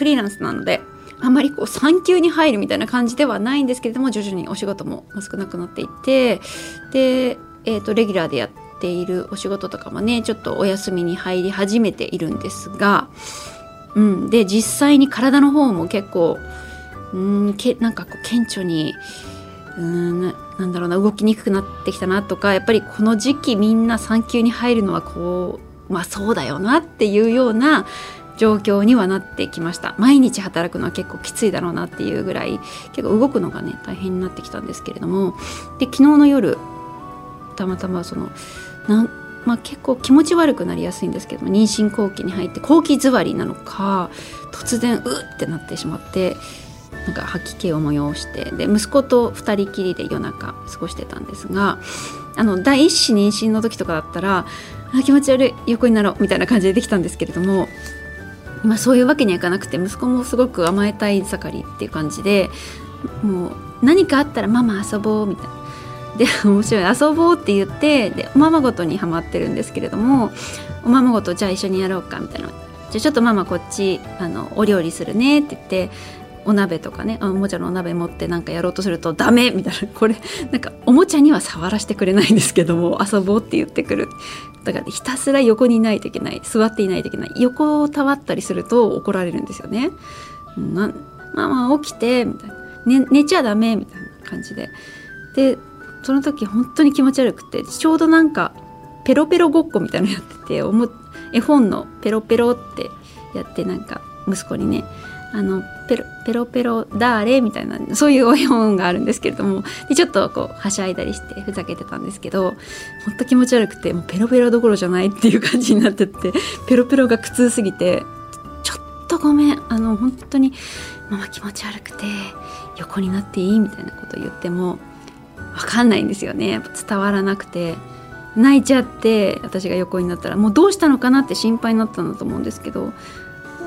[0.00, 0.80] フリーランスなので
[1.20, 6.40] あまりこう産休に入るみたいな感じではないんですけれども徐々にお仕事も少なくなっていて
[6.90, 7.36] で、
[7.66, 8.50] えーと、レギュラーでやっ
[8.80, 13.10] ているお仕事とかもねちょっとお休みに入り始めているんですが、
[13.94, 16.38] うん、で実際に体の方も結構
[17.12, 18.94] うんけなんかこう顕著に
[19.76, 27.84] うんなんだろうな動きにくくなってきたなとかやっぱりこの時期みんな産休に入るのはこうまあそうだよなっていうような
[28.40, 29.94] 状況にはなってきました。
[29.98, 32.58] 毎日働くのは結構きついだろうなっていうぐらい
[32.94, 35.34] 結構動くのがね大変になってきたんですけれども。
[35.78, 36.56] で昨日の夜
[37.56, 38.30] たまたまその
[38.88, 39.10] なん
[39.44, 44.10] まあ、結構気持ち悪くなりやすいんですけども妊娠後期に入って後期座りなのか
[44.52, 45.02] 突然う
[45.34, 46.36] ってなってしまって
[47.06, 51.78] なんか吐き気を催してで息子と2人きりで夜中過ごしてたんですが
[52.36, 54.46] あの第一子妊娠の時とかだったら
[54.92, 57.66] あ気持ち悪い横になろうみたいな感じでできたんですけれども
[58.64, 62.50] 今、そういうわけにはいかなくて息子もすごく甘えたい盛りっていう感じで
[63.22, 65.60] もう何かあったらママ遊ぼうみたいな。
[66.18, 70.32] で面白い遊ぼうって言ってでおままごとにはまってるんですけれども
[70.84, 72.56] おままごとじゃあ一緒にやろうかみたいなじゃ
[72.96, 75.90] あちょっとママこっちあのお料理するねって言って
[76.44, 80.16] お鍋とかねおもちゃのお鍋持ってなんかやろうとするとダメみたいなこれ
[80.50, 84.08] なんかおもちゃには触らせてくれないんですけども遊ぼうって言ってくる。
[84.64, 87.32] だからひたすら横にいないといけない座っていないといけない。
[87.36, 89.90] 横をたわったりすると怒られるんですよね。
[90.56, 90.92] な
[91.34, 94.68] ママ起きてみたいな、ね、寝ちゃダメみたいな感じで。
[95.34, 95.58] で
[96.02, 98.52] その時本当に気持ち悪くてちょうどなんか
[99.04, 100.88] ペロペロごっこみたいなのやってておも
[101.32, 102.90] 絵本のペロペロって
[103.34, 104.84] やってなんか息子にね
[105.32, 112.54] あのペロペロペロダーレみたいなそういう絵本があるんですけれどもでちょっとこうはしゃいだりしてふざけてたんですけど
[113.04, 116.32] ほんと気持ち悪くてもうペロペロどころじゃないっていう感じになってって
[116.68, 118.04] ペロペロが苦痛すぎて
[118.62, 120.52] ちょっとごめんあの本当に
[121.10, 122.04] ママ気持ち悪くて
[122.78, 124.78] 横になっていいみたいなことを言っても
[125.56, 126.62] 分かんないんですよね。
[126.88, 127.74] 伝わらなくて
[128.36, 132.92] 泣いちゃって私が横になったらもうどうしたのかなって心配になったんだと思うんですけど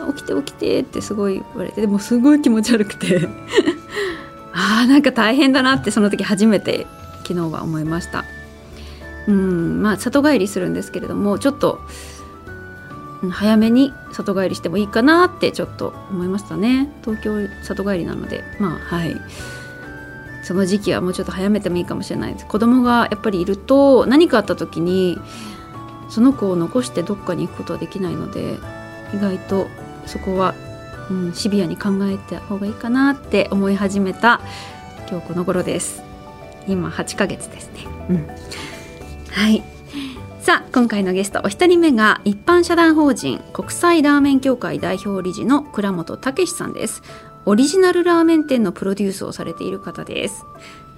[0.08, 3.28] 起きて起きてってすごい言われてでもすごい気持ち悪くて。
[4.56, 6.86] あーなんか大変だなってその時初めて
[7.24, 8.24] 昨日は思いました。
[9.28, 11.80] うんまあ里帰りするんですけれどもちょっと
[13.31, 16.92] 早めに里帰りしてもいいかなってちょっと思いましたね。
[17.03, 19.19] 東京里帰りなのでまあはい。
[20.44, 22.46] その時期はもうちょっと早めてもいいかもしれないです。
[22.46, 25.18] 子供がやっぱりいると何かあった時に
[26.09, 28.59] その子を残してどっかに行くことはできないので
[29.16, 29.68] 意外と
[30.06, 30.53] そこは、
[31.09, 34.41] うん、シビアに考えた方がいいかなって思い始めた
[35.09, 36.03] 今日この頃です。
[36.68, 38.28] 今8ヶ月ですね、うん、
[39.31, 39.63] はい。
[40.40, 47.02] さあ今回のゲストお一人目が一般社団法人国際ラーメン協会代表理事の倉本武さんです。
[47.46, 50.46] オリジナルラーメン店のプロデュースをされている方です。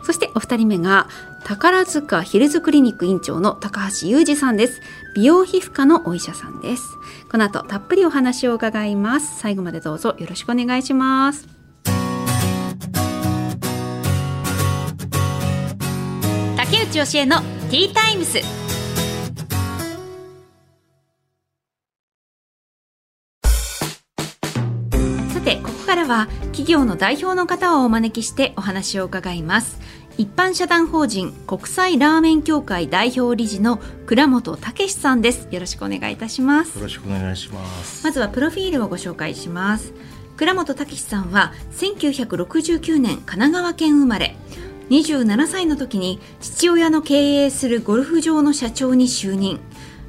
[0.04, 1.08] そしてお二人目が
[1.44, 4.82] 宝塚ヒルズクリニック院長の高橋裕二さんです。
[5.16, 6.84] 美容皮膚科のお医者さんです。
[7.32, 9.40] この後たっぷりお話を伺います。
[9.40, 11.48] 最後までどうぞよろしくお願いします。
[16.56, 18.65] 竹内義恵のティータイムス。
[26.06, 29.80] からは企業の代表の方をお招きしてお話を伺います。
[30.18, 35.48] 一般社団法人国際ラーメン協会代表理事の倉本武さんです。
[35.52, 36.78] よろしくお願いいたします。
[36.78, 38.04] よろしくお願いします。
[38.04, 39.94] まずはプロフィールをご紹介します。
[40.38, 44.36] 倉本武さんは1969年神奈川県生まれ。
[44.90, 49.60] 27歳の時に父親の経営するゴルフ場の社長に就任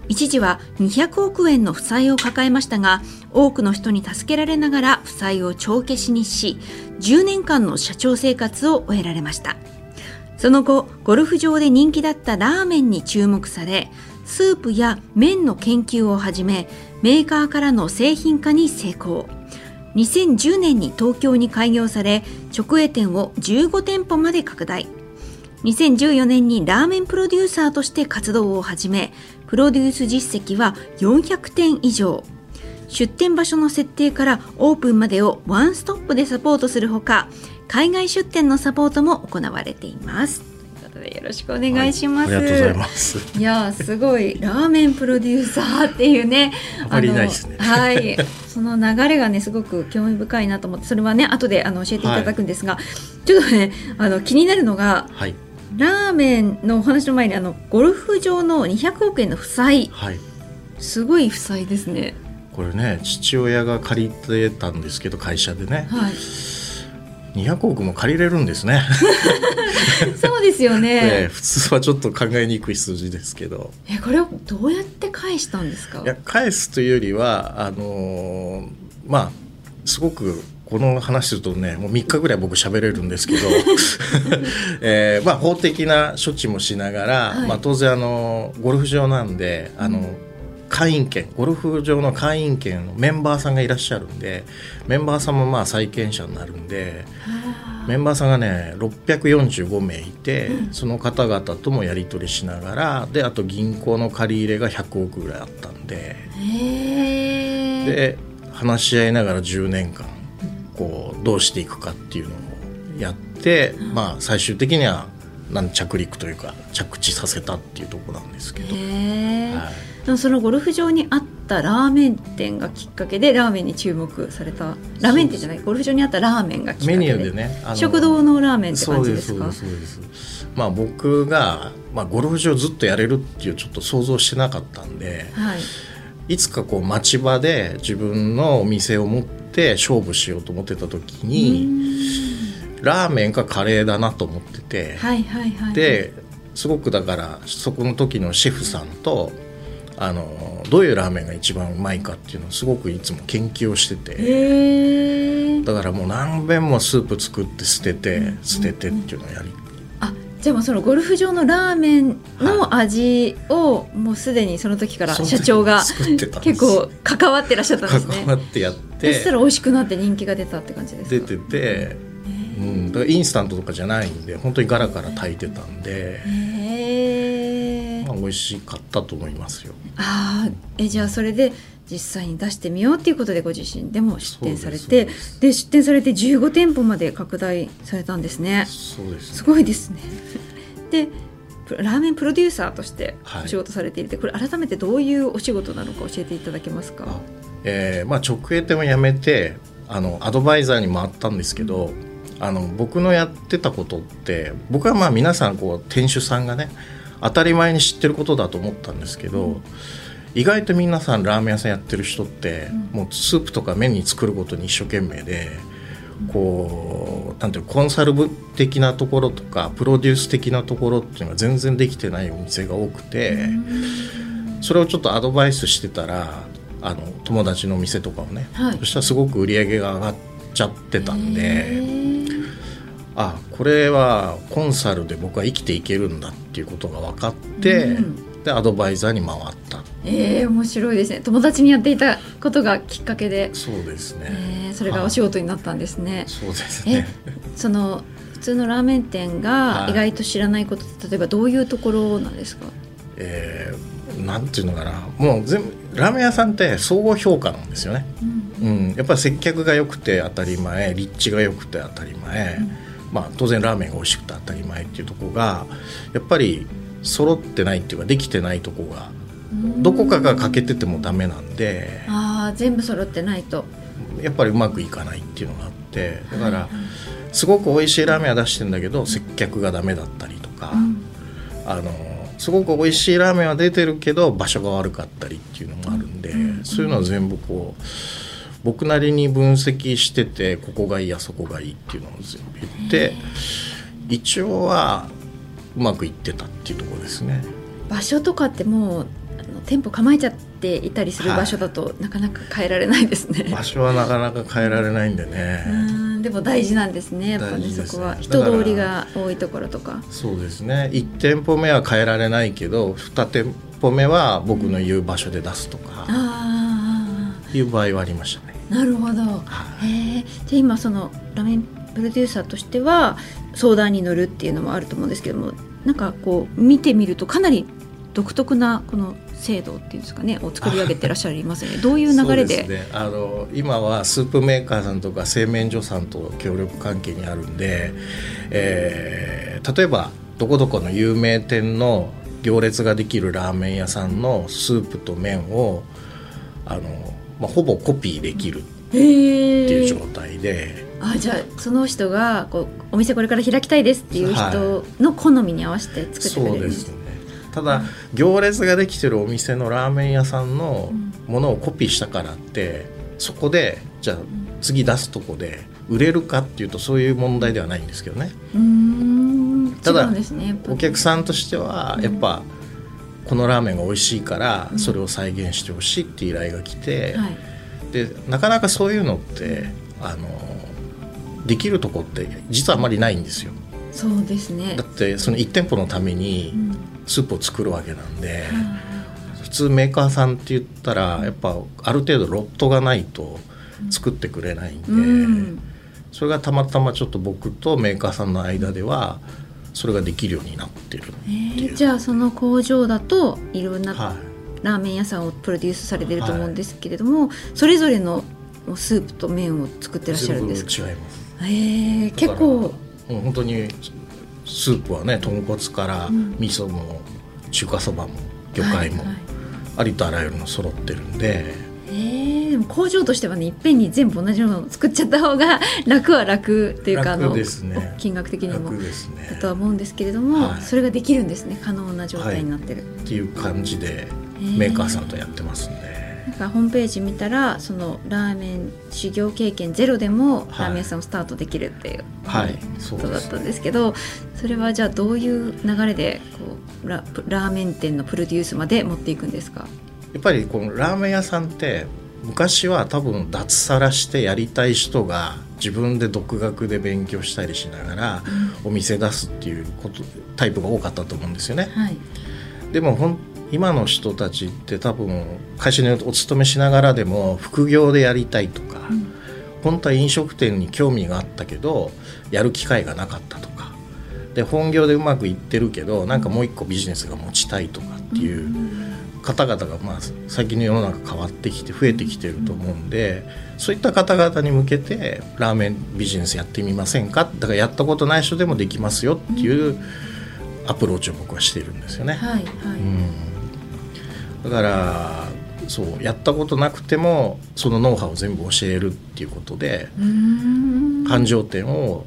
[0.08, 6.58] 一時は200億円の負債を抱えましたが多くの人に助けられながら負債を帳消しにし
[7.00, 9.56] 10年間の社長生活を終えられました
[10.36, 13.90] その後、ゴルフ場で人気だったラーメンに注目され、
[14.24, 16.68] スープや麺の研究をはじめ、
[17.02, 19.28] メーカーからの製品化に成功。
[19.94, 22.22] 2010年に東京に開業され、
[22.56, 24.86] 直営店を15店舗まで拡大。
[25.64, 29.12] 2014年にラーメンプロデューサーとして活動を始め、
[29.46, 32.24] プロデュース実績は400点以上。
[32.88, 37.28] 出店場所の設定からオープンまでをワンストップでサポートするほか
[37.66, 40.40] 海外出店のサポートも行われています。
[40.40, 43.38] ということでよろしくお願いします、はい、ありがとうございます。
[43.38, 44.38] いやすごい。
[44.40, 46.52] ラーメンプロデューサーっていうね
[46.84, 47.56] あまりないですね。
[47.58, 48.16] はい。
[48.46, 55.34] その流れがねすごく興味深いなと思ってそれはね後であの教えていただくんですが、はい、ちょっとねあの気になるのが、はい、
[55.76, 60.18] ラーメンのお話の前にあのゴルフ場の200億円の負債、はい、
[60.78, 62.14] すごい負債ですね。
[62.52, 66.12] これね父親が借りてたんですけど会社でね、はい、
[67.34, 68.82] 200億も借りれるんですね。
[70.20, 71.22] そうですよね。
[71.22, 73.72] ね、 普通はちょっと考えにくい数字ですけど。
[73.88, 76.00] えこれをどうやって返したんですか？
[76.02, 78.68] いや返すというよりはあのー、
[79.06, 79.30] まあ
[79.84, 83.40] すごくこの話するとねもう3日ぐらい僕喋れるんですけど、
[84.82, 90.26] えーまあ、法的な処置もしながら、はい、まあ、当然あのゴルフ場なんであの、うん。
[90.68, 94.44] 会員権ゴルフ場の会員権のメンバーさんがいらっしゃるんで
[94.86, 97.04] メンバーさんもまあ債権者になるんで
[97.86, 106.16] メンバーさんがね645名いて、うん、その方々ともやり取りしながらであと銀行の借り入れが100億ぐらいあったんで
[107.86, 108.18] で
[108.52, 110.15] 話し合いながら10年間
[110.76, 115.06] こうどうしていくかっていうのをやって、うん、まあ最終的には
[115.50, 118.74] なん着陸というか着地させたっていうとこなんですけど。
[118.74, 119.74] はい。
[120.16, 126.96] そのゴルフ場にあったラーメン店がきっかけでラーメンに注目されたラーメン店じゃないゴルフ場にあったラーメンがきっかけで。
[126.96, 129.50] メニューでね食堂のラーメンって感じですか？
[129.50, 130.48] そうです。
[130.54, 135.58] まあ僕が、まあ、ゴルフ場ずっとやれるっていうちょっと想像してなかったんで、はい、
[136.28, 141.68] いつかこう町場で自分のお店を持って勝負しようと思ってた時に
[142.82, 146.12] ラーメンかカレーだなと思ってて、はいはいはい、で
[146.54, 149.32] すごくだからそこの時のシェフさんと
[149.98, 159.65] あのどういうラーメンが一番うまいかっていうのをすごくいつも研究をしててだからもう何遍もスープ作って捨てて捨ててっていうのをやり、あ
[160.46, 165.82] じゃあもうそのゴルフ場のラーメンの味をもうすでにその時から社長が
[166.40, 168.14] 結構関わってらっしゃったんですね。
[168.24, 169.12] 関わってやって。
[169.12, 171.96] そしたら美味しくなって人気が出たって感じです出てて、
[172.60, 176.20] うん、だからインスタントとかじゃないんで本当にガラガラ炊いてたんで。
[178.06, 179.74] まあ、美味しかったと思いますよ。
[179.96, 180.48] あ
[180.78, 181.52] えじゃあそれで
[181.90, 185.08] 実際に出してみようっていうことでご自身でも出店されて
[185.40, 188.64] で出店されて15店舗まで拡大されたんですね。
[188.66, 190.00] そうです、ね、すごいですね。
[190.90, 191.08] で
[191.78, 197.06] ラーメンプロデューサーとしてお仕事されていて、はい、これ改めてどういうお仕事なのか教えていただけますか？
[197.64, 199.56] えーまあ、直営店を辞めて
[199.88, 201.92] あのアドバイザーに回ったんですけど、
[202.38, 206.68] あの僕のやってたことって僕はまあ皆さんこう店主さんがね
[207.20, 209.62] 当たり前に知ってることだと思ったんですけど、うん、
[210.36, 215.48] 意外と皆さんラーメン屋さんやってる人って、うん、もうスープとか麺に作ることに一生懸命で。
[216.32, 223.50] こうなんていうコンサル部的なところとかプロデュース的なところっていうのが全然できてないお店が多くて
[224.62, 226.44] それをちょっとアドバイスしてたら
[226.80, 230.14] あの友達の店とかをね、はい、そしたらすごく売り上げが上がっ
[230.54, 232.06] ちゃってたんで。
[233.18, 239.82] あこれはコンサルで僕は生きていけるんだっていうことが分かって、うん、でアドバイザーに回った。
[240.04, 241.20] えー、面白いですね。
[241.20, 243.50] 友達にやっていたことがきっかけで。
[243.52, 247.08] そうですね、えー、それがお仕事になったんですね、そうですね。
[247.56, 252.66] その普通のラーメン店が意外と知らないことって、例えばどういうところなんですか？
[253.16, 255.08] えー、なんていうのかな。
[255.18, 258.04] もう全部ラーメン屋さんって総合評価なんですよね、
[258.60, 262.70] うん、うん、やっぱり接客が良くて当たり前立地が良くて当たり前、うん。
[263.12, 265.64] まあ、当然ラーメンが美味しくて当たり前っていうとこが
[266.12, 266.66] やっぱり
[267.02, 269.10] 揃ってないっていうかできてないとこが
[269.78, 273.64] どこかが欠けててもダメなんであ全部揃ってないと。
[274.22, 276.68] やっぱりうまくいかないっていうのがあってだから
[277.32, 281.02] すごく美味しいラーメンは出してるんだけど接客がダメだったりとか、うん、
[281.66, 281.92] あの
[282.38, 287.82] すごく美味しいラーメンは出てるけど場所が悪かったりっていうのもあるんで、うん、そういうのは全部こう。
[288.64, 293.12] 僕なりに分析しててここがいいやそこがいいっていうのを全部言って
[294.08, 295.08] 一応は
[295.76, 297.44] うまくいってたっていうところですね。
[297.88, 299.06] 場所とかってもう
[299.66, 303.48] 店舗構えちゃっていたりする場所だと、なかなか変えられないですね。
[303.50, 305.64] 場所はなかなか変えられないんでね。
[306.22, 307.30] でも大事なんですね。
[307.30, 310.02] やっぱり、ね、そこは人通りが多いところとか。
[310.10, 310.90] そうですね。
[310.92, 316.06] 一店舗目は変えられないけど、二店舗目は僕の言う場所で出すとか。
[317.52, 318.54] いう場合はありましたね。
[318.70, 319.42] なるほど、は
[319.84, 323.16] い、で今そのラメンプロデューサーとしては
[323.54, 325.52] 相談に乗るっていうのもあると思うんですけども
[325.86, 327.64] なんかこう見てみるとかなり
[328.12, 332.56] 独特なこの制度っていうんですかねを作り上げてらっしゃいますよね どういう流れで？
[332.56, 337.92] そうすね、あの今はスープメーカーさんとか製麺所さんと協力関係にあるんで、
[338.50, 342.12] えー例えばどこどこの有名店の
[342.42, 345.82] 行列ができるラーメン屋さんのスープと麺を
[346.66, 346.82] あの、
[347.40, 348.62] まあ、ほぼコピーできるっ
[348.92, 350.85] ていう状態で。
[351.00, 356.94] あじゃあその人がこうお店これから開きたいですっていう人の好みに合わせて作ってくれそうるんでですすね。
[357.52, 357.82] ただ
[358.14, 360.92] 行列ができてるお店のラーメン屋さんの
[361.26, 362.86] ものをコピーしたからって
[363.18, 364.18] そこでじゃあ
[364.60, 368.30] 次出すとこで売れるかっていうとそういう問題ではないんですけどね。
[369.82, 370.10] ただ
[370.68, 372.42] お客さんとしてはやっぱ
[373.26, 377.36] このラーメンが美味しいからそれを再現してほしいっていう依頼が来て、はい。
[377.92, 379.66] でなかなかそういうのって
[380.02, 380.28] あの
[381.46, 383.52] できるとこって実はあまりないんですよ。
[383.92, 384.76] そうですね。
[384.76, 386.76] だってその1店舗のためにうん。
[387.06, 388.48] スープを作るわけなんで、
[389.40, 393.38] 普通メーカーさんって言ったらやっぱある程度ロットがないと
[393.90, 395.62] 作ってくれないんで、うん。
[396.10, 399.20] それがたまたまちょっと僕とメーカーさんの間では
[399.72, 404.16] それができるようになってるってえいう、ーじゃあその工場だといろんなはい。
[404.64, 408.24] ラーメン屋さんをプロデュースされてると思うんですけれども、それぞれの
[408.74, 410.88] スープと麺を作ってらっしゃるんですか？
[410.88, 412.74] 違いますえー、結構。
[413.08, 413.68] もう本当に
[414.44, 416.36] スープはね豚骨からうん。
[416.38, 417.00] 味噌も
[417.50, 418.14] 中華そばも
[418.54, 419.16] 魚介もはいはい。
[419.78, 421.54] ありとあらゆるの揃ってるんで、
[421.88, 427.94] えー、でも工場としてはねいっぺんに全部同じものを作っちゃった方が 楽は楽っていうかあの楽ですね。
[427.98, 428.70] 金額的にも。
[428.70, 429.28] 楽ですね。
[429.30, 430.62] だとは思うんですけれども、はい。
[430.62, 431.60] それができるんですね。
[431.62, 434.58] 可能な状態になってる、っていう感じでー。
[434.58, 435.80] メーカーさんとやってますんで、
[436.38, 440.48] ホームページ見たらそのラーメン修行経験ゼロでもはい。
[440.48, 442.58] ラーメン屋さんをスタートできるっていうはい。
[442.90, 443.94] ことだったんですけど
[444.34, 449.66] それはじゃあどういう流れでこうララーメン店のプロデュースまで持っていくんですか？
[450.12, 451.86] やっぱりこのラーメン屋さんって
[452.22, 458.22] 昔は多分脱サラしてやりたい人が自分で独学で勉強したりしながら
[458.64, 460.02] お店出すっていうこと
[460.36, 461.70] タイプが多かったと思うんですよね。
[461.74, 461.96] はい。
[462.72, 463.18] でもほん
[463.52, 469.12] 今の人たちって多分会社にお勤めしながらでも副業でやりたいとか、うん。
[469.62, 471.90] 本当は飲食店に興味があったけど
[472.30, 473.72] やる機会がなかったとか。
[474.34, 478.54] で本業でうまくいってるけどなんかもう一個ビジネスが持ちたいとかっていう
[479.22, 479.98] 方々がまあ
[480.28, 483.24] 最近の世の中変わってきて増えてきてると思うんで
[483.56, 487.24] そういった方々に向けてラーメンビジネスやってみませんか？
[487.38, 489.82] だからやったことない人でもできますよっていう
[490.66, 492.12] アプローチを僕はしているんですよね。
[492.12, 493.10] はいはい、うん、
[494.48, 495.28] だから
[495.68, 501.04] そうやったことなくてもそのノウハウを全部教えるっていうことでうーん。
[501.04, 502.04] 繁盛店を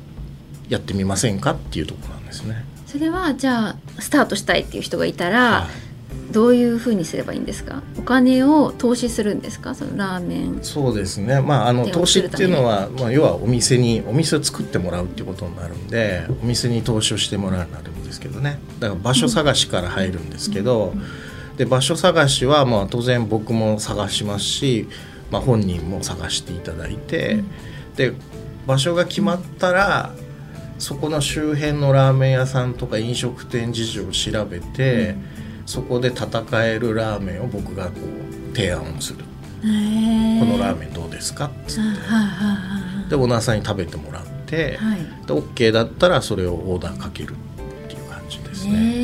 [0.67, 2.65] やってみませんかっていうところなんですね。
[2.85, 5.89] それはじゃあスタートしたいっていう人がいたら、はい。
[6.31, 7.81] どういうふうにすればいいんですか？
[7.97, 9.73] お金を投資するんですか？
[9.73, 10.59] そのラーメン。
[10.63, 18.59] そうですね、まあ、あの投資っていうのは、まあ、要はお店にお店を作ってもらうっていうことになるんでお店に投資をしてもらうなるんですけどね。
[18.79, 20.93] だから場所探しから入るんですけど、
[21.59, 24.87] で場所探しはまあ当然僕も探しますし、
[25.29, 27.43] まあ、本人も探していただいて、
[27.97, 28.13] で
[28.65, 30.15] 場所が決まったら
[30.77, 35.15] そこの周辺のラーメン屋さんとか飲食店事情を調べて、
[35.65, 37.99] そこで戦えるラーメンを僕がこ
[38.51, 39.25] う提案をする。
[39.65, 40.39] へー。
[40.39, 43.09] このラーメンどうですかっつって。
[43.09, 44.95] でオーナーさんに食べてもらって、はい。
[44.95, 48.93] はいで OK だったらそれをオーダーかけるっていう感じですね、へー。
[48.93, 48.98] で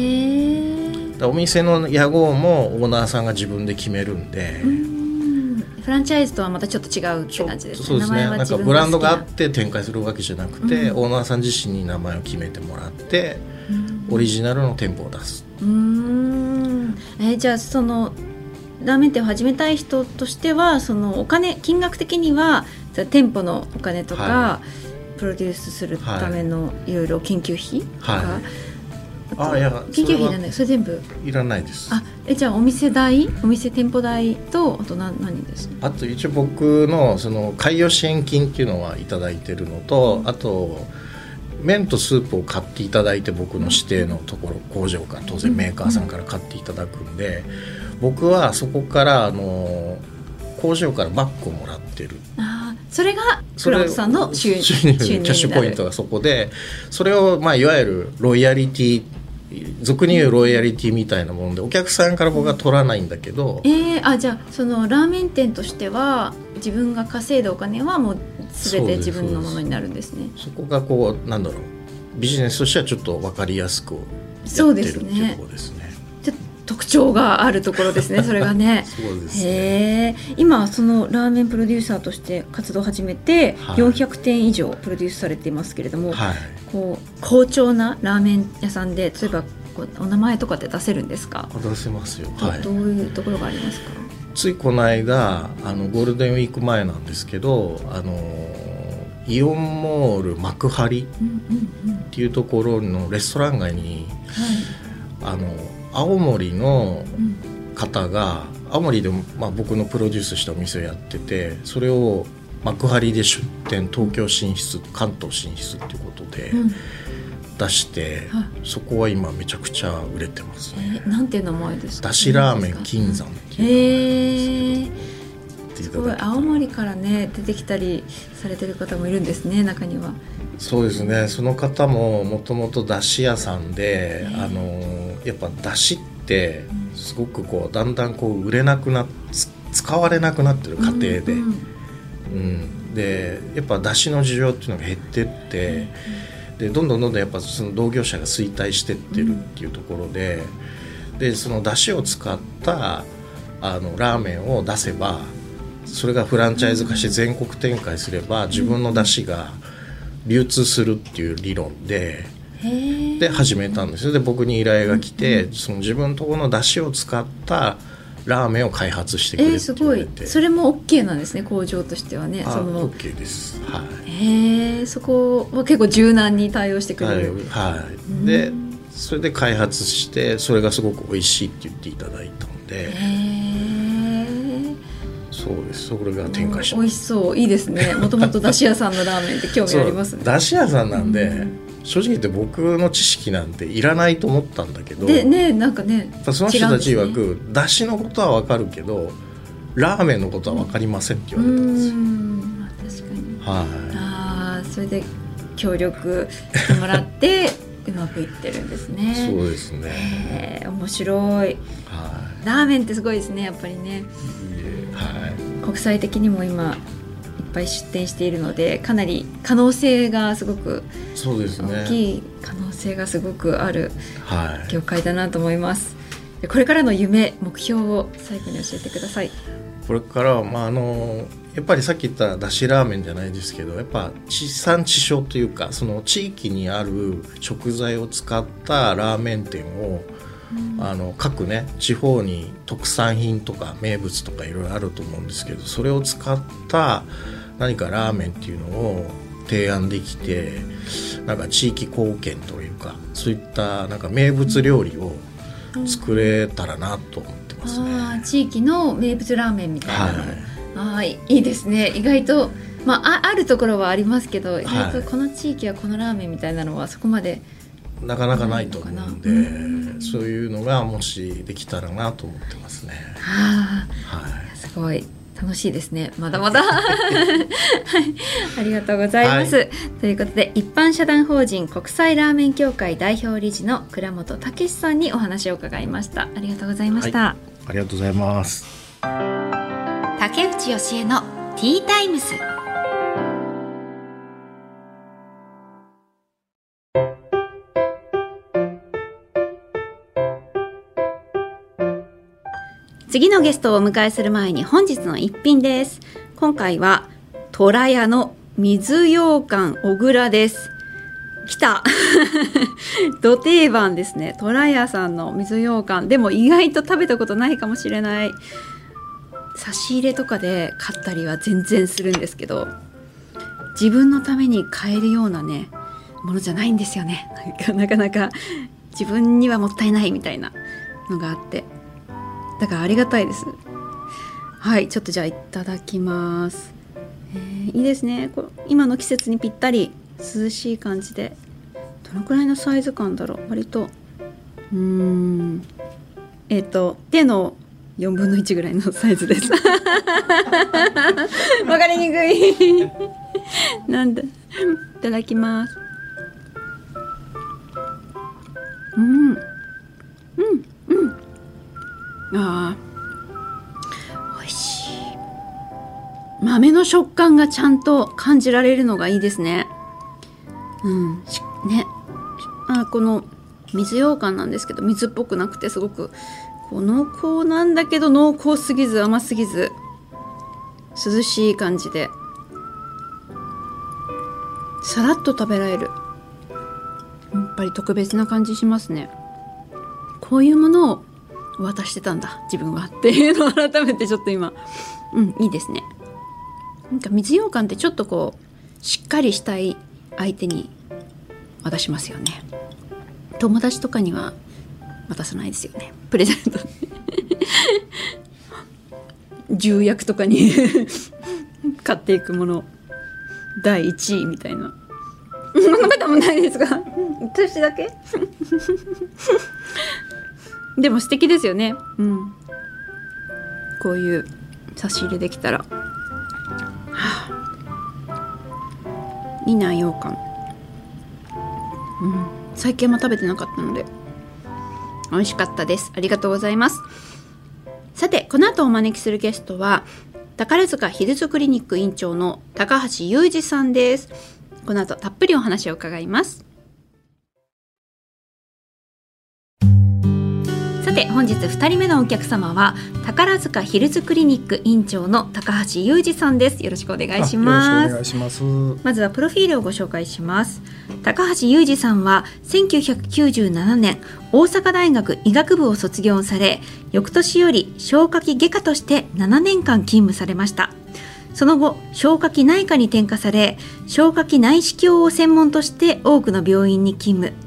[1.22, 5.64] お店の屋号もオーナーさんが自分で決めるんで、うん。
[5.82, 7.86] フランチャイズとはまたちょっと違うって感じですね。
[7.88, 8.26] そうですね。
[8.26, 8.44] な。
[8.44, 10.98] んかブランドがあって展開するわけじゃなくて、うん。
[10.98, 13.38] オーナーさん自身に名前を決めてもらって
[13.70, 13.74] う
[14.12, 14.14] ん。
[14.14, 15.46] オリジナルの店舗を出す。
[15.62, 16.98] うーん。
[17.20, 18.12] えーじゃあその
[18.84, 22.66] ラーメン店を始めたい人としてはそのお金金額的には
[23.10, 24.62] 店舗のお金とか、は
[25.18, 28.44] プロデュースするためのいろいろ研究費とか、はい
[29.38, 31.02] あいや研究費じゃそれはないそれ全部。
[31.26, 31.90] いらないです。
[31.92, 33.28] あえじゃあお店代？
[33.44, 35.70] お店店舗代とあと何何です？
[35.82, 40.86] あと一応僕のその開業支援金っていうのはいただいてるのとあと
[41.62, 47.44] 麺とスープを買っていただいて僕の指定のところ工場から当然メーカーさんから買っていただくんで
[48.02, 49.98] 僕はそこからあの
[50.62, 52.18] 工場からバッグをもらってる。
[52.38, 56.50] あーそれがそれ倉本さんの収入キャッシュポイントがそこで
[56.90, 59.04] それをまあいわゆるロイヤリティ
[59.82, 68.18] 俗に言うロイヤリティみたいなものでお客さんから僕は取らないんだけどえー、あじゃあそのラーメン店としては自分が稼いだお金はもう
[68.52, 70.30] 全て自分のものになるんですね。
[70.38, 71.62] そこがこうなんだろう。
[72.18, 74.00] ビジネスとしてはちょっと分かりやすくや
[74.46, 75.75] そうってるってですねいうところですね。
[76.66, 78.86] 特徴があるところですね それがね。
[78.88, 79.44] そね。
[79.44, 83.78] へえ今そのラーメンプロデューサーとして活動を始めてはい。
[83.78, 86.36] 400店以上プロデュースされていますけれども、はい。
[86.72, 89.44] こう好調なラーメン屋さんで例えば
[89.76, 92.30] こうお名前とかって出せるんですか、出せますよ。
[92.40, 92.62] どはい。
[92.62, 93.92] どういうところがありますか？
[94.34, 98.20] ついこの間あのゴールデンウィーク前なんですけどあの
[99.28, 101.96] イオンモール幕張うんうんうん。
[101.96, 104.08] っていうところのレストラン街に
[105.22, 105.34] はい。
[105.34, 105.54] あの
[105.96, 107.36] 青森のうん。
[107.76, 112.26] 方が青森でも、まあ、僕のプロデュースしたお店をやっててそれを
[112.64, 116.72] 幕張で出店東京進出関東進出っていうことでうん。
[117.58, 118.46] 出して、はい。
[118.64, 121.02] そこは今めちゃくちゃ売れてますね。
[121.06, 122.08] えーなんていう名前ですか？
[122.10, 124.92] だしラーメン金山っていうへえ言
[125.76, 128.04] っていすごいただけ青森からね出てきたり
[128.34, 130.14] されてる方もいるんですね中には。
[130.58, 131.28] そうですね。
[131.28, 139.08] その方ももともとだし屋さんで、えーあのやっぱだしってすごくこうだんだんこう売れなくな
[139.72, 141.54] 使われなくなってる家庭で、うんうん
[142.32, 145.88] うん、でやっぱ出汁の需要っていうのが減ってって、
[146.60, 150.44] でどんどんどんどんやっぱその同業者が衰退してってるっていうところで,、
[151.18, 153.04] でその出汁を使った
[153.62, 155.22] あのラーメンを出せば
[155.86, 159.52] それがフランチャイズ化して全国展開すれば自分の出汁が
[160.28, 162.26] 流通するっていう理論で。
[163.20, 164.12] で始めたんですよ。
[164.12, 167.78] で僕に依頼が来て、その自分のところの出汁を使った
[168.26, 170.08] ラーメンを開発してくれってえー、すごい。
[170.26, 172.44] それも OK なんですね工場としてはね。
[172.46, 173.62] あその OK です。
[173.66, 174.10] はい。
[174.10, 177.86] へえそこは結構柔軟に対応してくれはい、る、は
[178.24, 178.52] い、で
[178.92, 182.90] それで開発してそれがすごく美味しいって言っていただいたので。
[182.90, 183.75] へえ
[185.46, 185.88] そうです。
[185.88, 187.38] それが展開し美味しそう。
[187.38, 187.94] いいですね。
[187.96, 190.24] もともとだし屋さんのラーメンって興味ありますね。
[190.24, 197.52] だし屋さんなんで、うん正直言って僕の知識なんていらないと思ったんだけどでねなんかねその人たち曰違うんですね。
[197.52, 199.12] く、だしのことは分かるけど
[199.76, 203.40] ラーメンのことは分かりませんってう言われたんですよ、んまあ確かに。
[203.40, 203.98] はい。
[203.98, 205.04] ああそれで
[205.56, 207.52] 協力してもらって
[207.88, 209.30] うまくいってるんですね。
[209.30, 210.66] そうですね。
[210.66, 211.58] 面白い。
[211.86, 213.90] はラーメンってすごいですねやっぱりね。
[213.90, 213.92] い。
[213.92, 214.06] はい。
[215.64, 220.84] 国際的にも今いっぱい出店しているのでかなり可能性がすごく
[221.16, 221.84] そうですね。
[221.86, 223.92] 大きい可能性がすごくある
[224.26, 224.72] はい。
[224.72, 225.96] 業界だなと思います
[226.42, 229.32] でこれからの夢目標を最後に教えてください
[229.88, 240.04] これからはまああのやっぱりさっき言っただしラーメンじゃないですけど、やっぱ地産地消というかその地域にある食材を使ったラーメン店を。
[240.80, 247.04] あの各ね地方に特産品とか名物とかいろいろあると思うんですけどそれを使った
[247.58, 249.12] 何かラーメンっていうのを
[249.48, 250.60] 提案できて
[251.26, 255.14] なんか地域貢献というかそういったなんか名物料理を
[255.86, 257.92] 作れたらなと思ってますね。
[257.92, 260.14] あー地域の名物ラーメンみたいな。
[260.14, 261.18] の、はい。
[261.18, 261.92] あーいいですね。
[261.96, 262.50] 意外と、
[262.86, 265.08] まあ、ああるところはありますけど意外とはい。
[265.08, 267.42] この地域はこのラーメンみたいなのはそこまで
[268.02, 270.02] なかなかないと思うんで、うん。
[270.02, 272.94] そういうのがもしできたらなと思ってますね。
[273.18, 274.32] あはい。
[274.54, 275.06] ーすごい。
[275.42, 276.14] 楽しいですね。
[276.18, 276.64] まだまだ。
[276.64, 278.16] はい。
[278.58, 279.66] ありがとうございます、は
[280.00, 286.22] ということで一般社団法人国際ラーメン協会代表理事の倉本武さんにお話を伺いました。
[286.24, 287.36] ありがとうございました、
[287.68, 288.66] ありがとうございます。
[290.20, 291.22] 竹内義恵の
[291.58, 292.34] ティータイムス
[303.10, 306.00] 次のゲストをお迎えする前に本日の一品です。
[306.36, 307.08] 今回は
[307.52, 310.72] 虎屋の水羊羹小倉です。
[311.48, 311.84] 来た。
[313.22, 314.36] ど定番ですね。
[314.40, 316.08] 虎屋さんの水羊羹。
[316.08, 318.32] でも意外と食べたことないかもしれない。
[319.56, 322.68] 差し入れとかで買ったりは全然するんですけど
[323.80, 325.70] 自分のために買えるようなね
[326.24, 327.28] ものじゃないんですよね。
[327.70, 328.30] なんかなかなか
[328.92, 330.52] 自分にはもったいないみたいな
[331.10, 331.64] のがあって。
[332.60, 333.46] だからありがたいです。
[334.60, 336.74] はいちょっとじゃあいただきます、
[337.36, 338.30] えーいいですね。
[338.34, 341.36] これ今の季節にぴったり涼しい感じで
[342.04, 343.50] どのくらいのサイズ感だろう。
[343.50, 343.90] 割と
[344.72, 345.64] うーん
[346.50, 347.56] えっ、と手の
[347.98, 349.52] 4分の1ぐらいのサイズです。
[351.66, 352.90] わかりにくい。
[353.88, 354.26] なんだい
[355.02, 355.78] ただきます。
[358.98, 359.30] うん。
[359.32, 359.36] うん
[362.32, 362.76] うんあ
[364.40, 364.92] 美味しい。
[366.44, 369.68] 豆の食感がちゃんと感じられるのがいいですね。
[370.84, 371.24] うん。
[371.68, 371.86] ね。
[372.68, 373.24] あこの
[373.74, 376.10] 水羊羹なんですけど水っぽくなくてすごく
[376.70, 379.72] こう濃厚なんだけど濃厚すぎず甘すぎず
[381.06, 382.10] 涼しい感じで
[384.84, 385.90] さらっと食べられる。
[387.34, 389.10] やっぱり特別な感じしますね。
[390.22, 391.05] こういうものを
[391.60, 394.54] 渡してたんだ自分はっていうのを改めてちょっと今。
[395.14, 395.84] うんいいですね。
[396.92, 399.78] なんか水羊羹ってちょっとこうしっかりしたい
[400.18, 400.70] 相手に
[401.64, 402.44] 渡しますよね。
[403.40, 404.34] 友達とかには
[405.10, 405.94] 渡さないですよね。
[406.10, 406.60] プレゼント。
[409.52, 410.52] 重役とかに
[411.84, 412.64] 買っていくもの。
[413.64, 414.74] 第1位みたいな。
[415.54, 416.68] そんなこともないですが
[417.22, 417.90] 私だけ？
[420.78, 421.76] でも素敵ですよね。
[421.98, 422.34] うん。
[423.82, 424.26] こういう
[424.76, 425.66] 差し入れできたら、は
[428.10, 430.18] あ、いいな羊羹
[432.02, 432.26] うん。
[432.56, 433.86] 最近も食べてなかったので。
[435.12, 435.92] 美味しかったです。
[435.96, 436.82] ありがとうございます。
[437.94, 439.86] さてこの後お招きするゲストは
[440.36, 444.10] 宝塚ヒルズクリニック院長の高橋裕二さんです。
[444.66, 446.44] この後たっぷりお話を伺います。
[450.96, 452.74] て本日2人目のお客様は
[453.06, 456.64] 宝塚ヒルズクリニック院長の高橋裕二さんです。
[456.64, 457.90] よろしくお願いします。
[457.90, 458.42] お願いします。
[458.82, 460.62] まずはプロフィールをご紹介します。
[461.04, 463.98] 高橋裕二さんは1997年
[464.32, 466.62] 大阪大学医学部を卒業され
[466.94, 470.70] 翌年より消化器外科として7年間勤務されました。
[471.34, 477.45] その後消化器内科に転科され消化器内視鏡を専門として多くの病院に勤務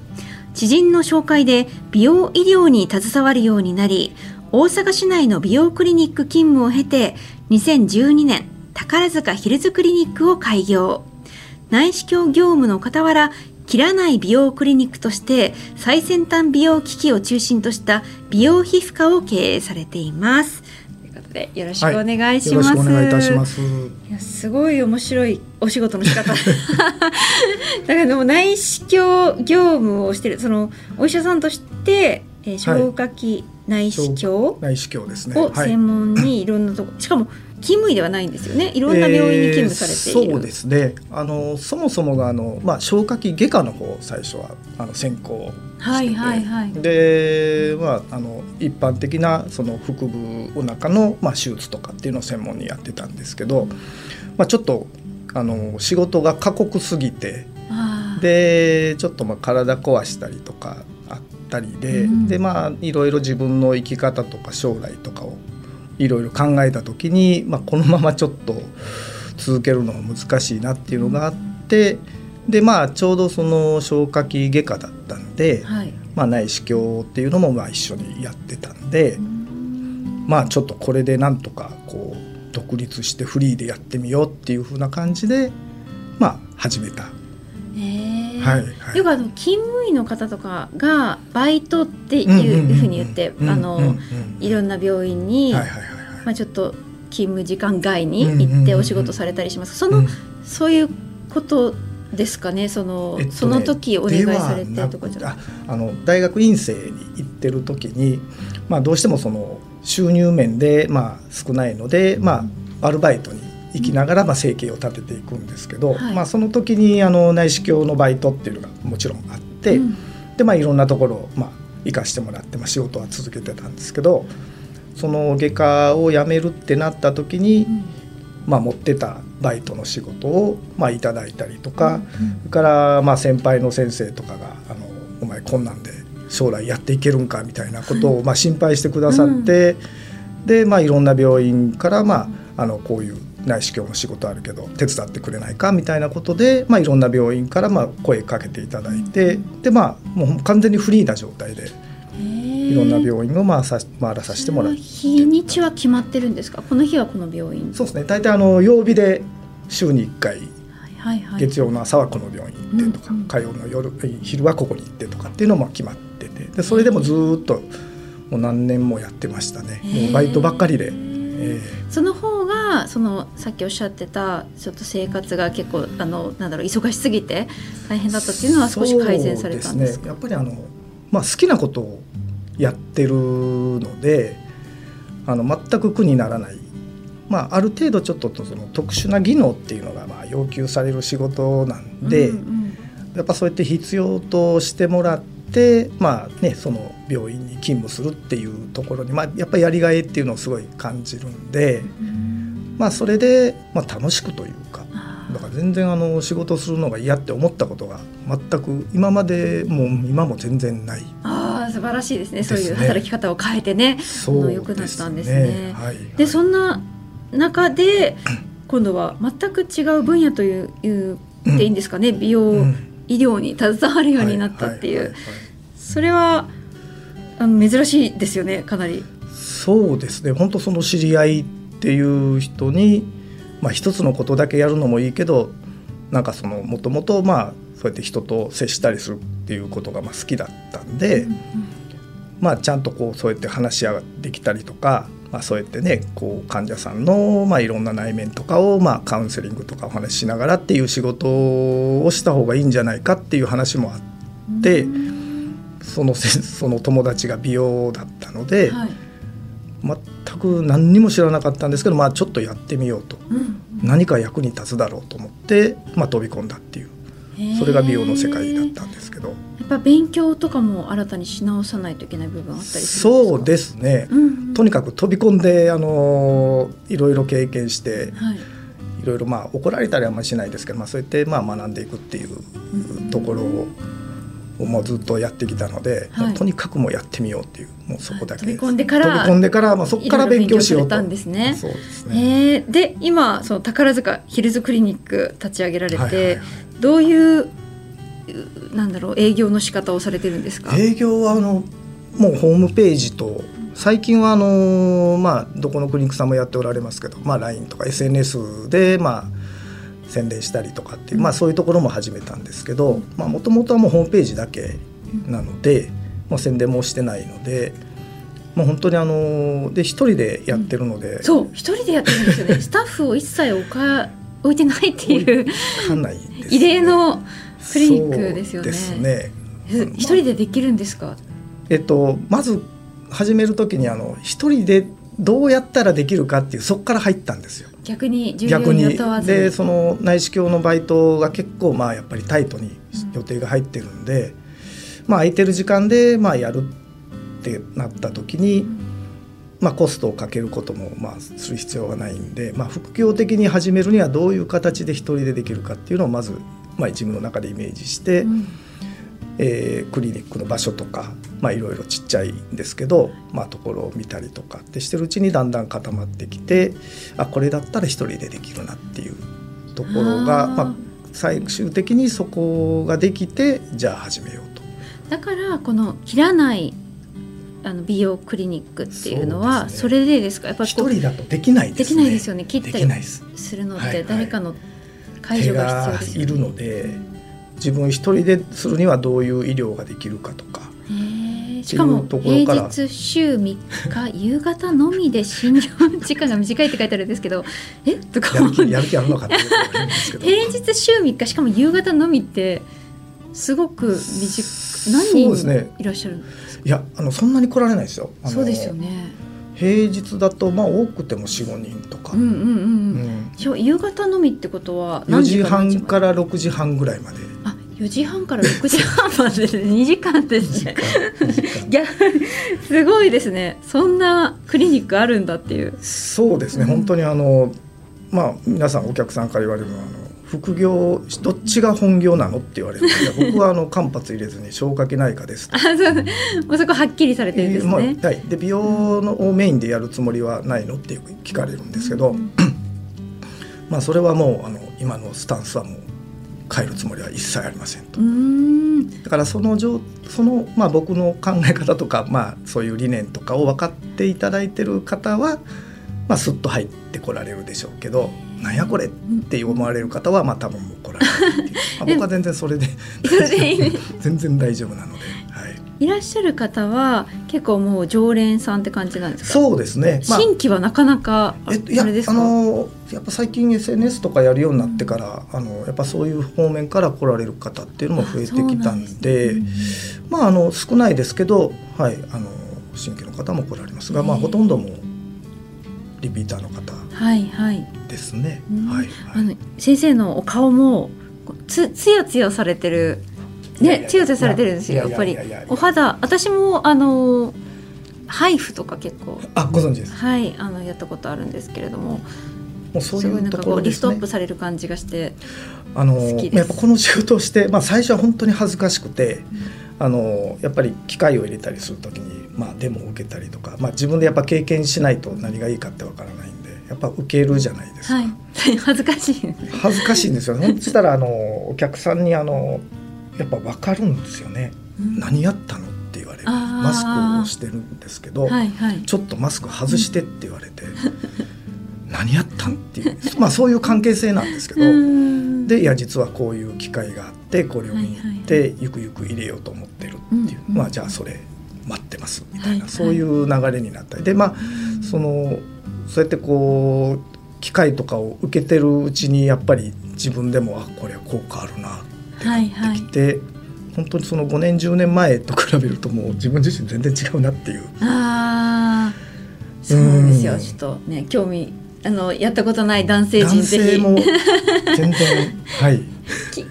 [0.58, 4.12] 知人の紹介で美容医療に携わるようになり
[4.50, 7.14] 大阪市内の美容クリニック勤務を経て
[7.50, 8.44] 2012年
[8.74, 11.04] 宝塚ヒルズクリニックを開業。
[11.70, 13.30] 内視鏡業務の傍ら
[13.66, 20.64] 切らない美容クリニックとして最先端美容機器を中心とした美容皮膚科を経営されています。
[21.28, 23.60] ことでよろしくお願いします、はい、お願いいたします。
[23.60, 26.32] いやすごい面白いお仕事の仕方。
[26.34, 35.38] だからでも内視鏡業務をしてるそのお医者さんとして、えー、消化器内視鏡、内視鏡ですね。
[35.38, 37.28] を専門にいろんなとこ、はい、しかも
[37.60, 38.72] 勤務医ではないんですよね。
[38.74, 40.94] いろんな病院に勤務されている、えー、そうですね。
[41.10, 46.72] あのそもそもがあの、まあ、消化器外科の方最初はあの専攻はいはいはい。
[46.72, 53.66] で、まあ、あの一般的なその腹部お腹の、まあ、手術とかっていうのを専門にやってたんですけど、
[54.36, 54.86] まあ、ちょっと
[55.34, 57.46] あの仕事が過酷すぎて
[58.20, 65.36] でちょっとまあ体壊したりとかあったりで、うん、でまあいろいろ自分の生き方とか将来とかを
[65.98, 68.54] いろいろ考えた時に、まあ、このままちょっと
[69.36, 71.34] 続けるのは難しいなっていうのがあっ
[71.68, 71.98] て
[72.48, 79.18] でまあちょうどその消化器外科だったんで、はい、まあ、内視鏡っていうのもまあ一緒にやってたんで、
[80.26, 85.52] まあちょっとこれでなんとかこう独立してフリーでやってみようっていうふうな感じで
[86.18, 87.04] まあ始めた。
[88.38, 93.94] はいはい、よくあの勤務医の方とかがバイトっていうふうに言ってあの
[94.40, 95.54] いろんな病院に、
[96.28, 96.72] まあ、ちょっと
[97.10, 99.78] 勤務時間外に行ってお仕事されたりします。
[99.78, 100.06] その、
[100.44, 100.90] そういう
[101.30, 101.74] こと
[102.12, 102.68] ですかね。
[102.68, 105.34] その、えっとね、その時お願いされてとかじゃ
[105.66, 106.80] あの大学院生に
[107.16, 108.20] 行ってる時に、
[108.68, 112.46] まあ、どうしてもその収入面で、まあ、少ないので、ま
[112.82, 113.40] あ、アルバイトに
[113.72, 119.96] 行きながらまあ生計を立てていくんですけど、はい、まあ、その時にあの内視鏡のバイトっていうのがもちろんあって、うん、
[120.36, 121.50] でまあ、いろんなところをまあ
[121.86, 124.26] 行かしてもらって、まあ、仕事は続けてたんですけど
[124.98, 127.84] その外科を辞めるってなった時に、うん、
[128.46, 134.86] まあ、持ってたバイトの仕事をまあいただいたりとか、うん、それからまあ先輩の先生とかが「あの
[135.20, 135.92] お前こんなんで
[136.28, 139.76] 将来やっていけるんか」みたいなことをまあ心配してくださって、
[140.44, 151.68] で、まあ、いろんな病院から、まあ、あのこういう内視鏡の仕事あるけど手伝ってくれないかみたいなことで、まあ、いろんな病院からまあ声かけていただいてでまあもう完全にフリーな状態で
[152.68, 154.80] いろんな病院をまあさ回らさせてもらって。
[154.80, 156.62] 日にちは決まってるんですか？
[156.62, 157.72] この日はこの病院。
[157.72, 158.04] そうですね。
[158.04, 159.22] 大体あの曜日で
[159.68, 160.40] 週に1回
[161.38, 163.90] 月曜の朝はこの病院行ってとか、火曜の夜
[164.22, 166.44] 昼はここに行ってとかっていうのも決まってて。
[166.44, 167.62] でそれでもずっと
[168.30, 169.80] もう何年もやってましたね。
[169.84, 170.92] もうバイトばっかりで。
[171.40, 177.46] えー、その方がそのさっきおっしゃってたちょっと生活が結構あのなんだろう忙しすぎて
[177.88, 180.06] 大変だったっていうのは少し改善されたんですか？
[180.06, 180.52] ね、やっぱりあの、
[181.12, 182.02] まあ、好きなことを
[182.58, 184.36] やってるので
[185.26, 186.58] あの全く苦にならない、
[187.28, 192.76] まあ、ある程度ちょっとその特殊な技能っていうのがまあ要求される仕事なんで、うんうん、
[193.14, 201.82] やっぱそうやって必要としてもらってまあねその病院に勤務するっていうところに、まあ、やっぱりやりがいっていうのをすごい感じるんで、
[202.78, 204.84] まあ、それで、まあ、楽しくというか
[205.32, 211.02] だから全然あの仕事するのが嫌って思ったことが全く今までも今も全然ない。
[211.78, 212.42] 素晴らしいですね。
[212.42, 213.98] そういう働き方を変えてね。
[214.02, 215.72] そう良くなったんですね。
[215.74, 216.82] はい、でそんな
[217.30, 218.16] 中で
[218.66, 221.18] 今度は全く違う分野といういうっ
[221.56, 222.52] ていいんですかね、うん、美容
[223.06, 225.14] 医療に携わるようになったっていう。
[225.76, 226.48] それは
[227.38, 229.04] あの珍しいですよねかなり。
[229.32, 230.32] そうですね。
[230.32, 231.44] 本当その知り合いっ
[231.80, 233.04] ていう人に、
[233.60, 235.52] まあ、一つのことだけやるのもいいけど
[236.10, 241.38] なんかそのもともとまあそうやって人と接したりするっていうことがまあ好きだったんで、うんうん、
[242.40, 258.70] まあちゃんとこうそうやって話し合ができたりとか、まあ、そうやってねこう患者さんのまあいろんな内面とかをまあカウンセリングとかお話ししながらっていう仕事をした方がいいんじゃないかっていう話もあって、うん、そのその友達が美容だったので。
[258.70, 258.90] はい。
[259.80, 266.90] 全く何にも知らなかったんですけど、まあ、ちょっとやってみようと、うん、何か役に立つだろうと思って、まあ、飛び込んだっていう
[267.58, 269.28] それが美容の世界だったんですけど。
[269.28, 278.36] やっぱ勉強とかも新たにし直さないといけない部分あったりするそうですね、うんうん、とにかく飛び込んであのいろいろ経験して、はい、
[279.02, 283.68] いろいろまあ怒られたりはあんまりしないですけど、まあ、そうやってまあ学んでいくっていうところを。
[284.66, 291.54] もうずっとやってきたので、はい、とにかくもうやってみようっていうもうそこだけ飛び込んでから飛び込んでからまあそこから勉強しようとんですね。
[291.54, 292.54] そうですね。
[292.54, 296.38] えー、で今その宝塚ヒルズクリニック立ち上げられて、はいはいはい、
[296.80, 297.48] どういう
[298.74, 300.76] なんだろう営業の仕方をされてるんですか？
[300.76, 301.64] 営業はあの
[302.16, 303.42] もうホームページと
[303.74, 309.37] 最近はあのまあどこのクリニックさんもやっておられますけど、まあ LINE とか SNS でまあ
[310.08, 314.76] 宣伝したりとかっていう、まあ、そういうところも始めたんですけどもともとはもうホームページだけ
[315.26, 315.90] なので、
[316.30, 317.72] まあ、宣伝もしてないので。
[318.54, 324.08] もう本当にあので一人でやってるので、うん、そう一人でやってるんですよね スタッフを一切置か
[324.42, 325.46] 置いてないっていう
[325.86, 326.16] かなり、
[326.50, 327.22] 異例の
[327.72, 328.68] クリニックですよね。
[328.68, 329.30] ですね。
[329.94, 331.16] 一人でできるんですか？
[331.70, 332.60] えっとまず
[333.10, 334.88] 始める時にあの一人で
[335.18, 337.68] どうやったらできるかっていうそこから入ったんですよ。
[337.82, 342.78] 逆に逆にでその内視鏡のバイトが結構まあやっぱりタイトに
[343.14, 344.34] 予定が入ってるんで、うん、
[345.08, 348.66] まあ空いてる時間でまあやるってなった時に、
[349.60, 356.32] まあ、コストをかけることもまあする必要がないんで、まあ、副業的に始めるにはどういう形で一人でできるかっていうのをまず、
[356.76, 358.22] まあ、自分の中でイメージして。
[358.22, 358.46] うん
[359.38, 366.74] えー、クリニックの場所とか、まあ、いろいろちっちゃいんですけど、まあ、ところを見たりとかってしてるうちにだんだん固まってきて
[367.16, 369.14] あこれだったら一人でできるなっていう
[369.76, 370.74] ところがまあ、
[371.12, 374.62] 最終的にそこができてじゃあ始めようと。
[375.08, 376.74] だからこの切らない
[377.62, 380.48] あの美容クリニックっていうのはそれでですか？
[380.48, 383.22] やっぱ一人だとできないです、ね、できないですよね切ったりす。
[383.56, 384.56] るのって誰かの
[385.22, 387.07] 介助が必要ですよね、いるので。
[387.58, 390.62] 自分一人でするにはどういう医療ができるかとか。
[391.62, 397.44] しかも平日週3日夕方のみで診療時間が短いって書いてあるんですけど
[397.84, 397.96] え？
[397.96, 399.36] とかやる気あるのかって
[400.18, 402.62] 平日週3日しかも夕方のみって
[403.34, 404.42] すごく短
[404.92, 408.10] 何人いらっしゃるんですか、ね、いやあのそんなに来られないですよ。
[408.24, 408.88] そうですよね
[409.58, 417.18] 平日だとまあ多くても45人とか、うんうんうんうん、夕方のみってことは4時半から6時半ぐらいまで。
[417.78, 419.46] 4時半から6時半まで。
[419.46, 420.74] 2時間ですね。
[421.70, 421.84] いや
[422.66, 423.58] すごいですね。
[423.62, 425.74] そんなクリニックあるんだっていう。
[425.80, 427.52] そうですね、うん、本当にあの
[428.10, 432.86] まあ皆さんお客さんから言われるのはあの副業どっちが本業なのって言われる
[433.32, 435.94] 僕はあの間髪入れずに消化器内科ですあそう
[436.46, 442.30] もうそこはっきりされてるんですね、えーまあ、はい、で美容のをメインでやるつもりはないのって聞かれるんですけど、うん、
[443.70, 445.78] まあそれはもうあの今のスタンスはもう
[446.54, 448.00] 変えるつもりは一切ありませんと。
[449.04, 449.80] だからそのそ
[450.22, 455.38] の、まあ、僕の考え方とか、 まあ、そういう理念とかを分かっていただいてる方は、
[456.08, 458.10] まあ、スッと入ってこられるでしょうけど
[458.42, 458.88] 「なんやこれ」っ
[459.28, 462.66] て思われる方は、まあ、多分もう来られないっていう、まあ、僕は全然それで
[464.00, 464.98] 全然大丈夫なので。
[465.80, 465.86] い。
[465.86, 469.30] らっしゃる方は結構もう常連さんって感じなんですか？
[469.30, 472.12] そうですね、まあ、新規はなかなかあれですか？
[472.12, 479.42] あのやっぱ最近 SNS とかやるようになってから、うん、あのやっぱそういう方面から来られる方っていうのも増えてきたんで、ね、
[480.10, 482.26] まああの少ないですけど、はい、あの
[482.74, 484.70] 新規の方も来られますが、まあ、ほとんども
[486.00, 486.72] リピーターの方
[487.88, 488.42] ですね。
[488.68, 490.90] はいはい、あの先生のお顔も
[491.46, 492.98] つつやつやされてる。
[493.60, 495.18] ね手当てされてるんですよやっぱり。
[495.48, 497.34] お肌私もあの
[498.06, 499.20] ハイフとか結構。
[499.34, 499.94] あご存知です。
[499.94, 502.00] はいあのやったことあるんですけれども。
[502.72, 505.14] もうそういうところ、ね、リフトアップされる感じがして
[505.74, 505.96] あの
[506.32, 509.24] やっぱこの仕事をして、まあ、最初は本当に恥ずかしくて、うん、
[509.78, 516.37] あのやっぱり機械を入れたりする時に、まあ、デモを受けたりとか、まあ、自分でやっぱ経験しないと何がいいかってわからないんで
[516.68, 518.06] やっぱ受けるじゃないですか、はい、
[518.58, 520.54] 恥ずかしい恥ずかしいんですよね。
[520.60, 522.60] そしたらあのお客さんにあの
[523.18, 526.28] やっぱ分かるんですよね、うん、何やったのって言われる。
[526.28, 530.64] マスクをしてるんですけど、はいはい、ちょっとマスク外してって言われて、
[531.90, 532.96] 何やったんっていう。
[533.18, 534.60] まあそういう関係性なんですけど
[535.46, 541.18] でいや実はこういう機会があってこれを見に行って、ゆくゆく入れようと思ってるっていう、まあじゃあそれ
[541.66, 544.04] 待ってますみたいな、そういう流れになったり。
[544.04, 544.34] でまあ
[544.82, 545.38] その
[545.88, 551.84] そうやってこう機会とかを受けてるうちにやっぱり自分でもあこれは効果あるなっ
[552.18, 553.20] てなってきて、はいはい、
[553.76, 557.64] 本当にその5年10年前と比べるともう自分自身全然違うなっていう。
[557.80, 558.92] あ
[559.62, 561.52] そうですよ、ちょっとね興味
[561.84, 563.80] あのやったことない男性陣ぜひ。
[564.76, 564.94] 全然
[565.60, 565.82] はい。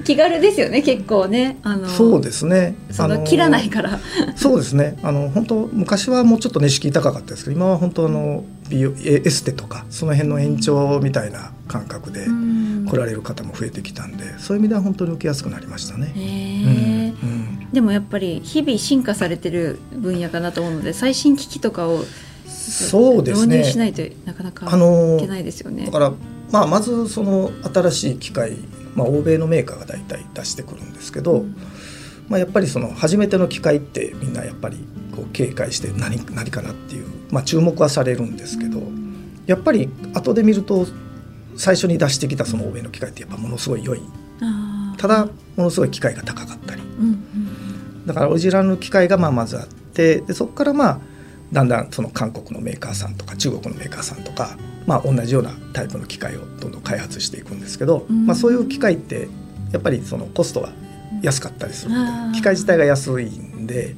[0.04, 1.58] 気軽ですよね結構ね。
[1.63, 2.76] あのそうですね。
[2.91, 4.00] その切らないから。
[4.36, 4.97] そうですね。
[5.04, 12.26] あの本当昔はもうちょっとね敷居高かったですけど今は本当あの美容エステとかその辺の延長みたいな感覚で
[12.90, 16.14] 来られる方も増えてきたんでそういう意味では本当に受けやすくなりましたね。
[16.16, 17.32] うんう
[17.66, 22.04] ん、でもやっぱり日々進化されてる分野かなと思うので最新機器とかを
[22.46, 23.58] そうですね。
[23.58, 25.86] 導入しないとなかなかいけないですよね。
[25.86, 26.14] だから
[26.52, 28.58] まあまずその新しい機械
[28.98, 31.46] まあ、欧米のメーカーが大体出してくるんですけど、
[32.30, 34.78] まあ、やっぱりその初めての機械ってみんなやっぱり
[35.16, 38.82] こう警戒して何何かなっていう、まあ、注目はされるんですけど
[39.46, 40.86] やっぱり後で見ると
[41.56, 44.02] 最初に出してきたその欧米の機械ってやっぱものすごい良い。
[44.98, 46.82] ただものすごい機械が高かったり、
[48.08, 51.00] だからオリジナルの機械がまあまずあってでそこからまあ
[51.52, 59.28] だんだんその韓国のメーカーさんとか中国のメーカーさんとかまあ、同じようなタイプの機械をどんどん開発していくんですけど、うん、まあ、そういう機械って
[59.72, 60.70] やっぱりそのコストが
[61.22, 63.96] 安かったりするので機械自体が安いんで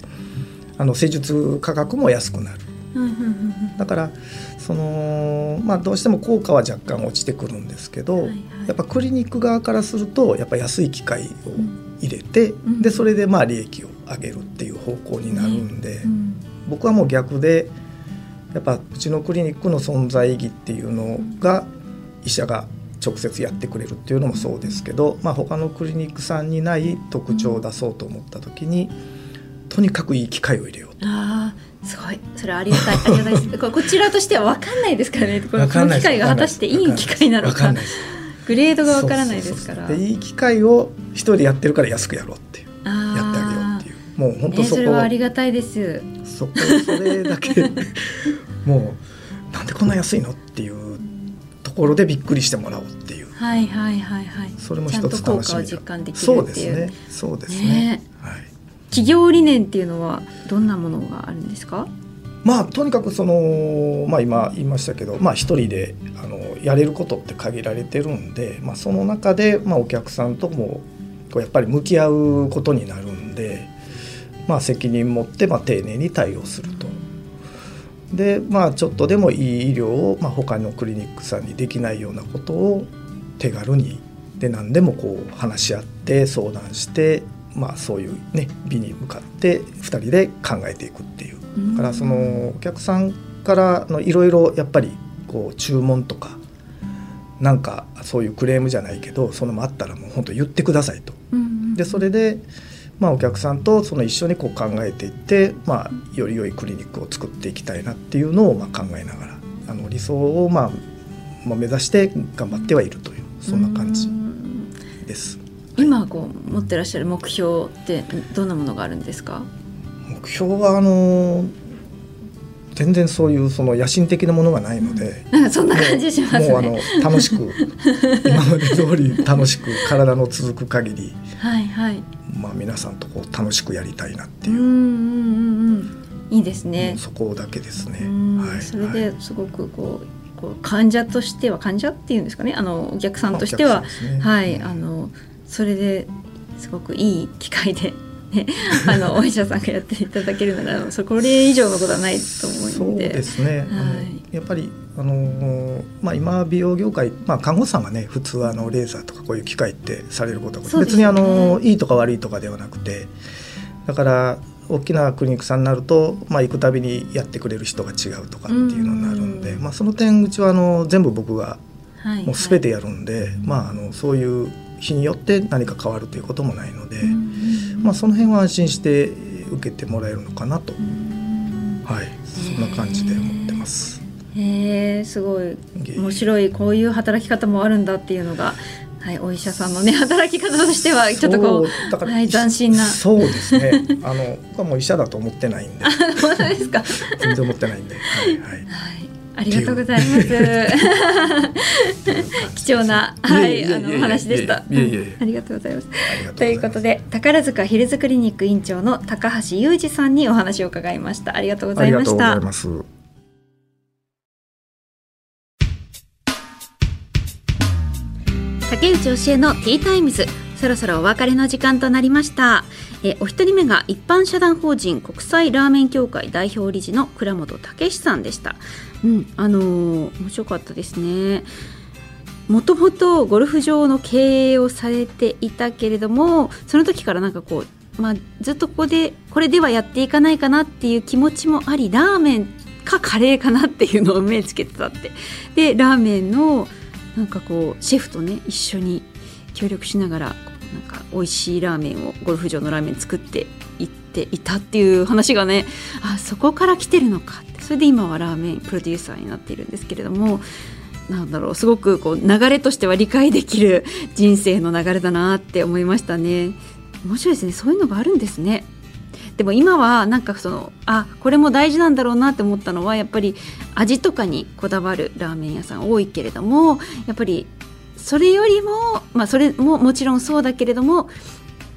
[0.78, 2.60] あの施術価格も安くなる。
[3.78, 4.12] だから
[4.58, 11.28] その、まあ、どうしても効果は若干落ちてくるんですけど、はいはい、やっぱクリニック側からするとやっぱ安い機械を
[12.02, 16.36] 入れて、うん、でそれでまあ利益を上げるっていう方向になるんで、うん、
[16.68, 17.70] 僕はもう逆で
[18.54, 21.66] やっぱうちのクリニックの存在意義っていうのが
[22.26, 22.68] 医者が
[23.04, 28.90] 直接やってくれるっていうのもそうですけど、まあ、他のクリニックさんにない特徴を出そうと思った時に
[29.70, 31.06] とにかくいい機会を入れようと。
[31.08, 32.20] あすごい。
[32.36, 32.96] それありがたい。
[32.96, 33.58] ありがたいです。
[33.72, 35.42] こちらとしては分かんないですからね。
[35.42, 37.74] この機械が果たしていい機械なのか。
[38.48, 39.92] グレードが分からないですから。
[39.92, 42.66] いい機械を一人でやってるから安くやろうっていう。
[42.66, 43.96] やってあげようっていう。
[44.20, 46.02] もう本当そこ、ね、それはありがたいです。
[46.26, 46.54] そこ
[46.86, 47.72] それだけ。
[48.66, 48.96] も
[49.52, 50.99] うなんでこんな安いのっていうと
[51.80, 53.32] ころでびっくりしてもらおうっていう。
[53.34, 54.50] はいはいはいはい。
[54.58, 56.94] それも一つ楽しみ実感できるそうですね。
[57.10, 58.44] そうですね、ね、はい、
[58.90, 61.88] 企業理念っていうのはどんなものがあるんですか？
[62.44, 70.82] まあとにかくその、まあ、今言いましたけど、まあ、一人であのやれることって限られてるんで、まあ、その中で、まあ、お客さんとも
[71.32, 73.68] こうやっぱり向き合うことになるんで、
[74.48, 76.88] まあ、責任持って、まあ、丁寧に対応すると。
[78.14, 82.86] でまあちょっとでもいい医療を、まあ、他のクリニックさんにできないようなことを
[83.38, 84.00] 手軽に
[84.38, 87.24] で何でもこう話し合って相談して、
[87.56, 91.40] まあ、そういうね美に向かって2人で考えていくっていう。
[91.72, 93.12] だからそのお客さん
[93.44, 94.92] からのいろいろやっぱり
[95.28, 96.30] こう注文とか
[97.40, 101.14] なんかそういうクレームじゃないけどそのもあったらもう本当言ってくださいと。
[101.76, 102.40] でそれで
[103.00, 109.38] まあ、お客さんとその一緒にこう考えていって、まあ、より良いクリニックを作っていきたいなっていうのをまあ考えながら
[109.70, 110.72] あの理想をまあ、
[111.46, 114.10] まあ、目指して頑張ってはいるというそんな感じ
[115.08, 115.40] です。
[115.78, 118.04] 今こう持ってらっしゃる目標って
[118.36, 119.44] どんなものがあるんですか？
[120.10, 121.46] 目標はあの
[122.80, 127.36] 全然そういうその野心的なものがないので、なんかそんな感じします、ね、もう あの楽しく
[128.26, 132.02] 今まで通り楽しく体の続く限り、はいはい、
[132.40, 134.56] まあ皆さんとこう楽しくやりたいなっていう。
[134.56, 134.76] うんうんう
[135.74, 135.96] ん
[136.32, 136.94] いいですね。
[136.96, 138.02] そこだけですね。
[138.38, 138.62] はい。
[138.62, 140.08] それですごくこう。
[140.40, 145.10] こう患者としては患者っていうんですかねあのお客さんとしては、ね、はいあの
[145.46, 146.08] それで
[146.58, 147.94] すごくいい機会で
[148.32, 148.46] ね、
[148.88, 152.74] あのお医者さんがやっていただけるならそこれ以上のことはないと思うので。
[152.74, 153.66] そうですね、は
[154.32, 163.08] い、やっぱりあのまあ、今美容業界、まあ、看護師さんがね普通あのレーザーとかこういう機械ってされることは、ね、別にあのいいとか悪いとかではなくて
[163.88, 171.58] だから大きなクリニックさんになると、まあ、行くたびにやってくれる人が違うとかっていうのになるんで、まあ、その点うちはあの全部僕が
[172.26, 177.02] もう全てやるんで、はいはい、まあ、あのそういう日によって何か変わるということもないので、
[177.82, 179.10] まあ、その辺は安心して
[179.52, 184.02] 受けてもらえるのかなと、はい、そんな感じで思ってます。
[184.36, 185.58] へえすごい。
[185.98, 188.54] 面白いこういう働き方もあるんだっていうのが
[189.02, 192.86] はい、お医者さんのね働き方としてはちょっとこうだから、はい、斬新な。
[192.86, 193.84] そうですね。
[194.04, 195.86] あの僕はもう医者だと思ってないんで。
[196.22, 196.84] 本当ですか。
[197.20, 197.96] 全然思ってないんで。
[197.96, 198.40] はい、はい。
[198.40, 199.10] はい
[199.40, 200.28] ありがとうございます。
[202.56, 204.58] 貴重な、はい、あの話でした。
[204.58, 205.88] ありがとうございます。
[206.36, 211.38] ということで、宝塚ヒルズクリニック院長の高橋裕二さんにお話を伺いました。
[211.38, 212.42] ありがとうございました。
[218.70, 220.26] 竹内教えのティータイムズ
[220.60, 222.66] そろそろお別れの時間となりました。
[223.02, 228.58] えお一人目が一般社団法人国際ラーメン協会代表理事の倉本武さんでした。
[229.02, 231.46] うんあのー、面白かったですね。
[232.50, 237.64] もともとゴルフ場の経営をされていたけれどもその時からなんかこ
[237.98, 242.48] う、まあ、ずっとここでこれではやっていかないかなっていう気持ちもありラーメン
[242.84, 245.12] かカレーかなっていうのを目つけてたって。
[245.56, 246.68] でラーメンの
[247.16, 249.04] なんかこうシェフとね一緒に
[249.54, 250.36] 協力しながら
[250.74, 253.48] なんか美味しいラーメンをゴルフ場のラーメン作って
[253.80, 255.66] いっていたっていう話がね
[256.02, 257.50] あそこから来てるのかって。
[257.70, 260.40] それで今はラーメンプロデューサーになっているんですけれども
[261.08, 266.52] なんだろうすごくこう流れとしては理解できる人生の流れだなって思いましたね。
[267.06, 267.52] 面白いですね。
[267.52, 268.66] そういうのがあるんですね。
[269.38, 273.36] でも今はなんかそのあこれも大事なんだろうなって思ったのはやっぱり
[273.76, 277.46] 味とかにこだわるラーメン屋さん多いけれどもやっぱり
[278.10, 278.72] それよりも
[279.14, 281.12] まあそれももちろんそうだけれども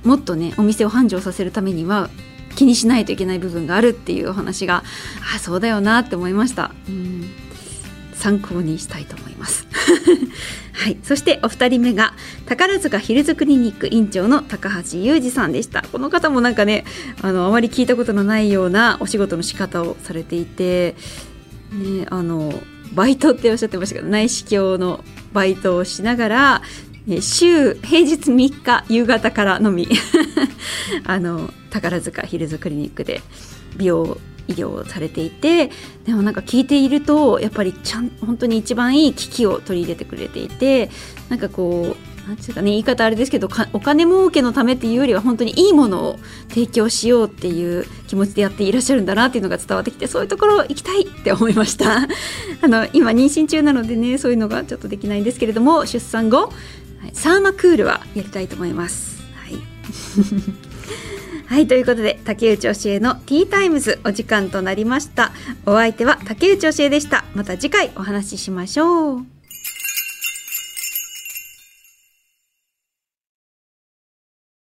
[0.02, 2.08] もっとねお店を繁盛させるためには
[2.56, 4.82] 気にしないといけない部分があるっていうお話が
[5.34, 6.70] あそうだよなって思いました。
[6.88, 7.28] うん。
[8.14, 9.66] 参考にしたいと思います。
[10.72, 12.14] はい、そしてお二人目が
[12.46, 15.82] 宝塚ヒルズクリニック院長の高橋裕二さんでした。
[15.92, 16.86] この方もなんかね
[17.20, 20.96] あのあまり聞いたことのないようなお仕事の仕方をされていて、
[21.72, 22.54] ね、あの
[22.94, 26.62] バイトっておっしゃってましたけど内視鏡のバイトをしながら
[27.20, 29.88] 週平日3日夕方からのみ。
[31.04, 33.22] あの宝塚ヒルズクリニックで
[33.76, 34.18] 美容
[34.48, 35.70] 医療をされていて
[36.04, 40.90] でもなんか聞いているとやっぱりちゃん本当に一番いい機器を取り入れてくれていて
[41.28, 46.18] なんかこうなんていうかね言い方あれですけどお金儲けのためっていうよりは本当にいいものを
[46.48, 52.06] 提供しようっていう気持ちでやっていらっしゃるんだなっていうのが伝わってきてそういうところ行きたいって思いました。
[52.62, 56.48] あの今妊娠中なのでねそういうのがちょっとできないんですけれども出産後、は
[57.06, 59.22] い、サーマクールはやりたいと思います。
[59.34, 59.58] はい。
[61.46, 65.32] はいということで竹内教えのティータイムズお時間となりました。
[65.66, 67.24] お相手は竹内教えでした。
[67.34, 69.31] また次回お話ししましょう